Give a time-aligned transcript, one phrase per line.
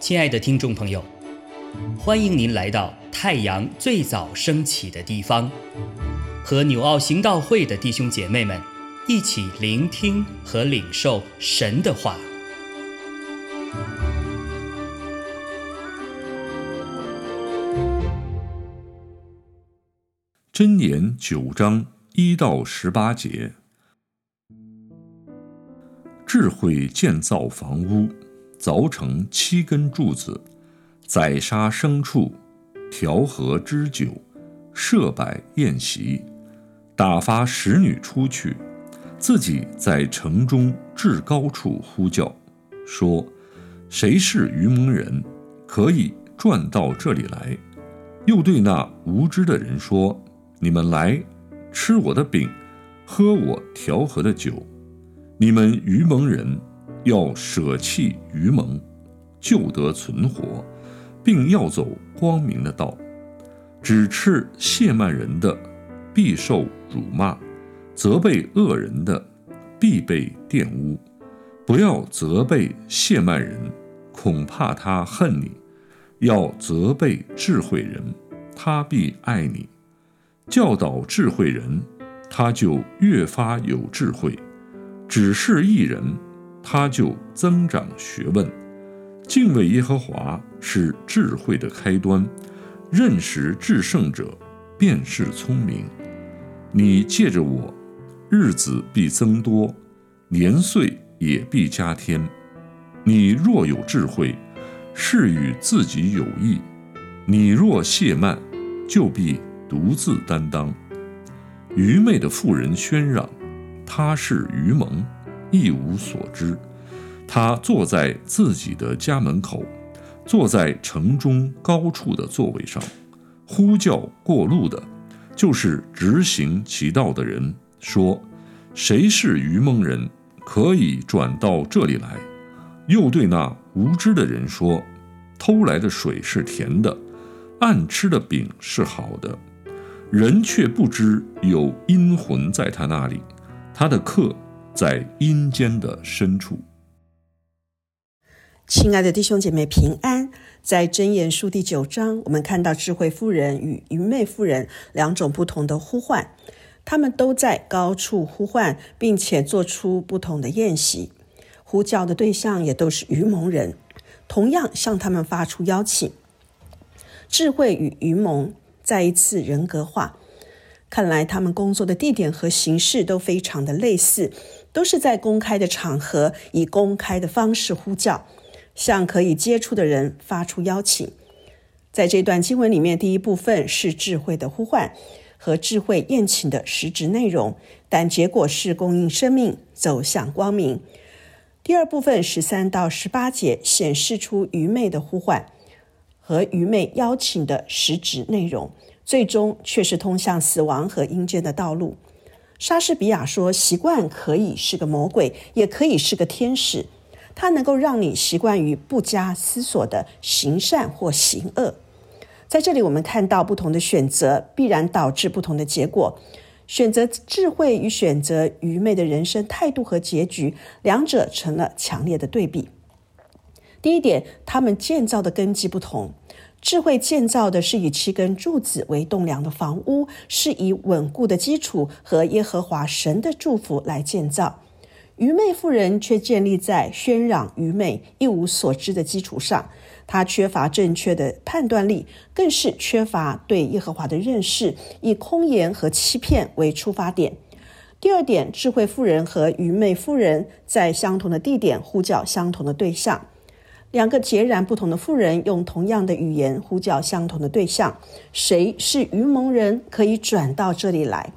[0.00, 1.04] 亲爱的听众朋友，
[1.96, 5.48] 欢迎您来到太阳最早升起的地方，
[6.42, 8.60] 和纽奥行道会的弟兄姐妹们
[9.06, 12.16] 一起聆听和领受神的话。
[20.52, 23.52] 箴言九章一到十八节：
[26.32, 28.08] 智慧建造房屋。
[28.56, 30.40] 凿成七根柱子，
[31.04, 32.32] 宰杀牲畜，
[32.88, 34.06] 调和脂酒，
[34.72, 36.22] 设摆宴席，
[36.94, 38.56] 打发使女出去，
[39.18, 42.32] 自己在城中至高处呼叫，
[42.86, 43.26] 说
[43.90, 45.24] ：“谁是愚蒙人，
[45.66, 47.58] 可以转到这里来？”
[48.26, 50.22] 又对那无知的人说
[50.60, 51.20] ：“你们来，
[51.72, 52.48] 吃我的饼，
[53.04, 54.64] 喝我调和的酒。
[55.40, 56.56] 你们愚蒙人。”
[57.04, 58.78] 要舍弃愚蒙，
[59.40, 60.62] 就得存活，
[61.24, 62.94] 并要走光明的道。
[63.82, 65.56] 只斥亵慢人的，
[66.12, 67.38] 必受辱骂；
[67.94, 69.24] 责备恶人的，
[69.78, 71.00] 必被玷污。
[71.66, 73.58] 不要责备亵慢人，
[74.12, 75.48] 恐怕他恨你；
[76.18, 78.14] 要责备智慧人，
[78.54, 79.66] 他必爱你。
[80.48, 81.80] 教导智慧人，
[82.28, 84.32] 他就越发有智慧；
[85.10, 86.02] 只是一人。
[86.62, 88.46] 他就增长学问，
[89.26, 92.24] 敬畏耶和华是智慧的开端，
[92.92, 94.36] 认识至圣者
[94.78, 95.86] 便是聪明。
[96.70, 97.74] 你借着我，
[98.28, 99.74] 日子必增多，
[100.28, 102.22] 年岁也必加添。
[103.04, 104.36] 你若有智慧，
[104.92, 106.60] 是与自己有益；
[107.24, 108.38] 你若懈慢，
[108.86, 110.72] 就必独自担当。
[111.74, 113.28] 愚昧的妇人喧嚷，
[113.92, 115.04] 他是愚蒙。
[115.50, 116.56] 一无所知，
[117.26, 119.64] 他坐在自己的家门口，
[120.24, 122.80] 坐在城中高处的座位上，
[123.48, 124.80] 呼叫过路的，
[125.34, 128.22] 就是直行其道的人，说
[128.74, 130.08] ：“谁是愚蒙人，
[130.46, 132.16] 可以转到这里来？”
[132.86, 134.80] 又对那无知的人说
[135.36, 136.96] ：“偷来的水是甜的，
[137.58, 139.36] 暗吃的饼是好的，
[140.12, 143.20] 人却不知有阴魂在他那里，
[143.80, 144.36] 他的客。”
[144.72, 146.58] 在阴间的深处，
[148.68, 150.30] 亲爱的弟兄姐妹平安。
[150.62, 156.34] 在箴言书第九章，我们看到智慧妇人与愚昧妇人两种不同的呼唤，
[156.84, 161.10] 他们都在高处呼唤，并且做出不同的宴席，
[161.64, 163.74] 呼叫的对象也都是愚蒙人，
[164.28, 166.12] 同样向他们发出邀请。
[167.28, 168.54] 智慧与愚蒙
[168.84, 170.16] 再一次人格化。
[170.90, 174.32] 看来他们工作的地点和形式都非常的类似，
[174.72, 178.26] 都是在公开的场合以公开的方式呼叫，
[178.74, 181.08] 向可以接触的人发出邀请。
[181.92, 184.92] 在这段经文里面，第一部分是智慧的呼唤
[185.38, 187.56] 和智慧宴请的实质内容，
[187.88, 190.80] 但结果是供应生命走向光明。
[191.62, 195.46] 第二部分十三到十八节显示出愚昧的呼唤
[196.18, 198.72] 和愚昧邀请的实质内容。
[199.10, 201.96] 最终却是通向死亡和阴间的道路。
[202.60, 206.86] 莎士比亚说：“习惯可以是个魔鬼，也可以是个天使。
[207.34, 211.74] 它能够让你习惯于不加思索的行善或行恶。”
[212.46, 216.16] 在这里，我们看到不同的选择必然导致不同的结果。
[216.68, 222.68] 选择智慧与选择愚昧的人生态度和结局，两者成了强烈的对比。
[223.82, 226.14] 第一点，他们建造的根基不同。
[226.60, 234.60] 智慧建造的是以七根柱子为栋梁的房屋，是以稳固的基础和耶和华神的祝福来建造。
[235.16, 239.68] 愚昧妇人却建立在喧嚷愚昧、一无所知的基础上，
[240.06, 247.34] 她缺乏正确的判断力，更是缺乏对耶和华的认识，以空言和欺骗为出发点。
[248.00, 253.26] 第二点，智慧妇人和愚昧妇人在相同的地点呼叫相同的对象。
[253.92, 257.96] 两个截然不同的妇人用同样的语言呼叫相同的对象。
[258.32, 259.82] 谁是愚蒙人？
[259.90, 261.32] 可以转到这里来。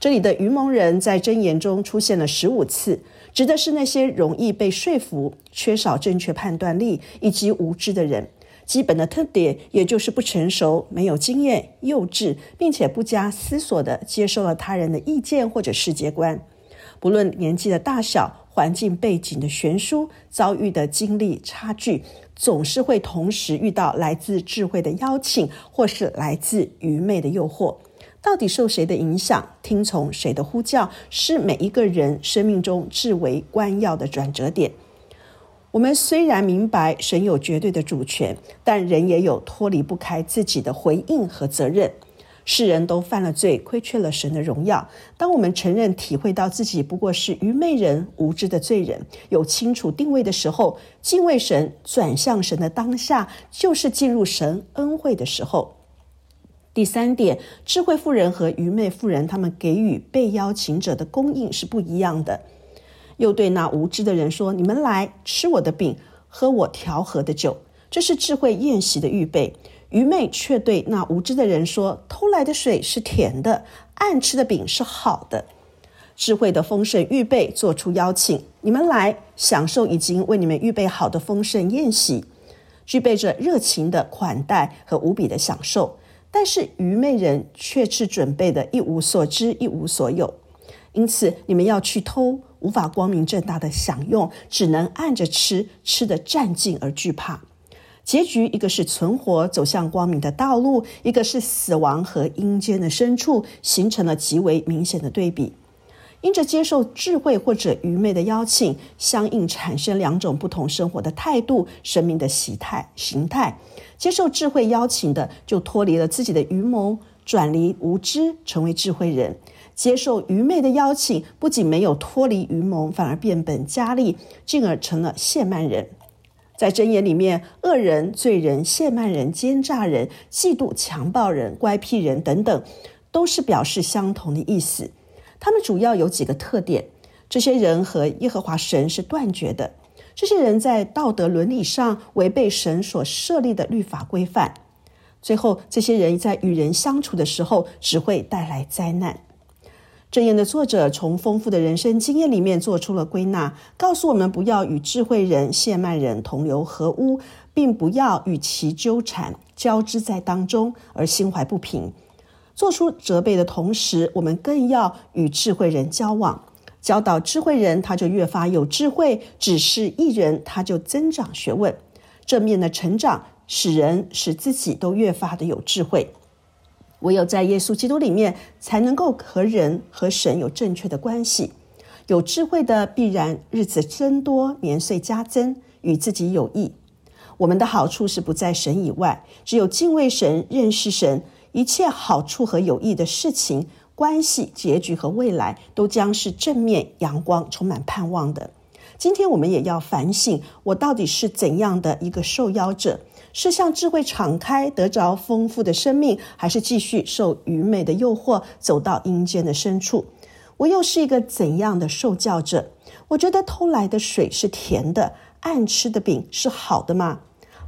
[0.00, 3.00] 这里的愚蒙人在箴言中出现了十五次，
[3.34, 8.28] 指的是那些容易被说服、缺少正确判断力以及无知的人。
[8.64, 16.40] 基本的特点也就是不成熟、没有经验、幼稚，并且不加思索地接受了他人的意见或者世界观。
[17.00, 18.37] 不论年纪的大小。
[18.58, 22.02] 环境背景的悬殊，遭遇的经历差距，
[22.34, 27.76] 总是会同时遇到来自智慧的邀请，或是来自愚昧的诱惑。
[28.20, 34.72] 到底受谁的影响，听从谁的呼叫，是每一个人生命中至为关要的转折点。
[35.70, 41.92] 我们虽然明白神有绝对的主权，但人也有脱离不开自己的回应和责任。
[42.50, 44.88] 世人都犯了罪，亏缺了神的荣耀。
[45.18, 55.76] 当我们承认、体会到自己不过是愚昧人、无知的罪人，有清楚定位的时候，敬畏神、转向神的当下，就是进入神恩惠的时候。
[56.72, 62.40] 第三点，智慧妇人和愚昧妇人，他们给予被邀请者的供应是不一样的。
[63.18, 65.98] 又对那无知的人说：“你们来吃我的饼，
[66.28, 67.58] 喝我调和的酒，
[67.90, 69.54] 这是智慧宴席的预备。”
[69.90, 73.64] 愚昧却对那无知的人说：“偷来的水是甜的，
[73.94, 75.46] 暗吃的饼是好的。”
[76.14, 82.24] 智慧的丰盛预备做出邀请，你们来享受已经为你们预备好的丰盛宴席，
[82.84, 85.96] 具备着热情的款待和无比的享受。
[86.30, 90.34] 但是愚昧人却是准备的一无所知，一无所有。
[90.92, 97.40] 因此，你们要去偷，无法光明正大的享用，只能按着吃，吃的占尽而惧怕。
[98.08, 105.52] 结局，一个是存活走向光明的道路，一个是死亡和阴间的深处，形成了极为明显的对比。
[106.22, 112.90] 因着接受智慧或者愚昧的邀请，相应产生两种不同生活的态度、生命的形态。
[112.96, 113.58] 形态
[113.98, 119.34] 接受智慧邀请的，就脱离了自己的愚蒙，转离无知，成为智慧人；
[119.74, 124.16] 接受愚昧的邀请，不仅没有脱离愚蒙，反而变本加厉，
[124.46, 125.90] 进而成了亵慢人。
[126.58, 132.64] 在箴言里面，恶人、罪人、亵慢人、奸诈人、嫉妒、强暴人、乖僻人等等，
[133.12, 134.90] 都是表示相同的意思。
[135.38, 136.86] 他们主要有几个特点：
[137.28, 139.70] 这些人和耶和华神是断绝的；
[140.16, 144.52] 这些人在道德伦理上违背神所设立的律法规范；
[145.22, 149.20] 最后，这些人在与人相处的时候只会带来灾难。
[150.10, 157.20] 箴言的作者从丰富的人生经验里面做出了归纳，告诉我们不要与智慧人、谢曼人同流合污，
[157.52, 161.92] 并不要与其纠缠、交织在当中而心怀不平。
[162.54, 166.42] 做出责备的同时，我们更要与智慧人交往，
[166.80, 171.76] 教导智慧人，他就越发有智慧；指示一人，他就增长学问。
[172.24, 176.14] 正面的成长，使人使自己都越发的有智慧。
[177.00, 181.52] 唯有在耶稣基督里面，才能够和人和神有正确的关系。
[182.08, 186.72] 有智慧的必然日子增多，年岁加增，与自己有益。
[187.36, 191.22] 我们的好处是不在神以外，只有敬畏神、认识神，
[191.52, 198.50] 一切好处和有益的事情、关系、结局和未来，都将是正面、阳光、充满盼望的。
[198.98, 202.98] 今天我们也要反省，我到底是怎样的一个受邀者？
[203.32, 210.06] 是向智慧敞开，得着丰富的生命，还是继续受愚昧的诱惑，走到阴间的深处？
[210.56, 212.72] 我又是一个怎样的受教者？
[213.06, 215.12] 我觉得偷来的水是甜的，
[215.42, 217.20] 暗吃的饼是好的吗？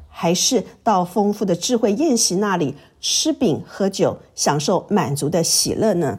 [0.08, 6.18] 还是到丰富的智慧宴席那里吃饼喝酒，享受满足的喜乐呢？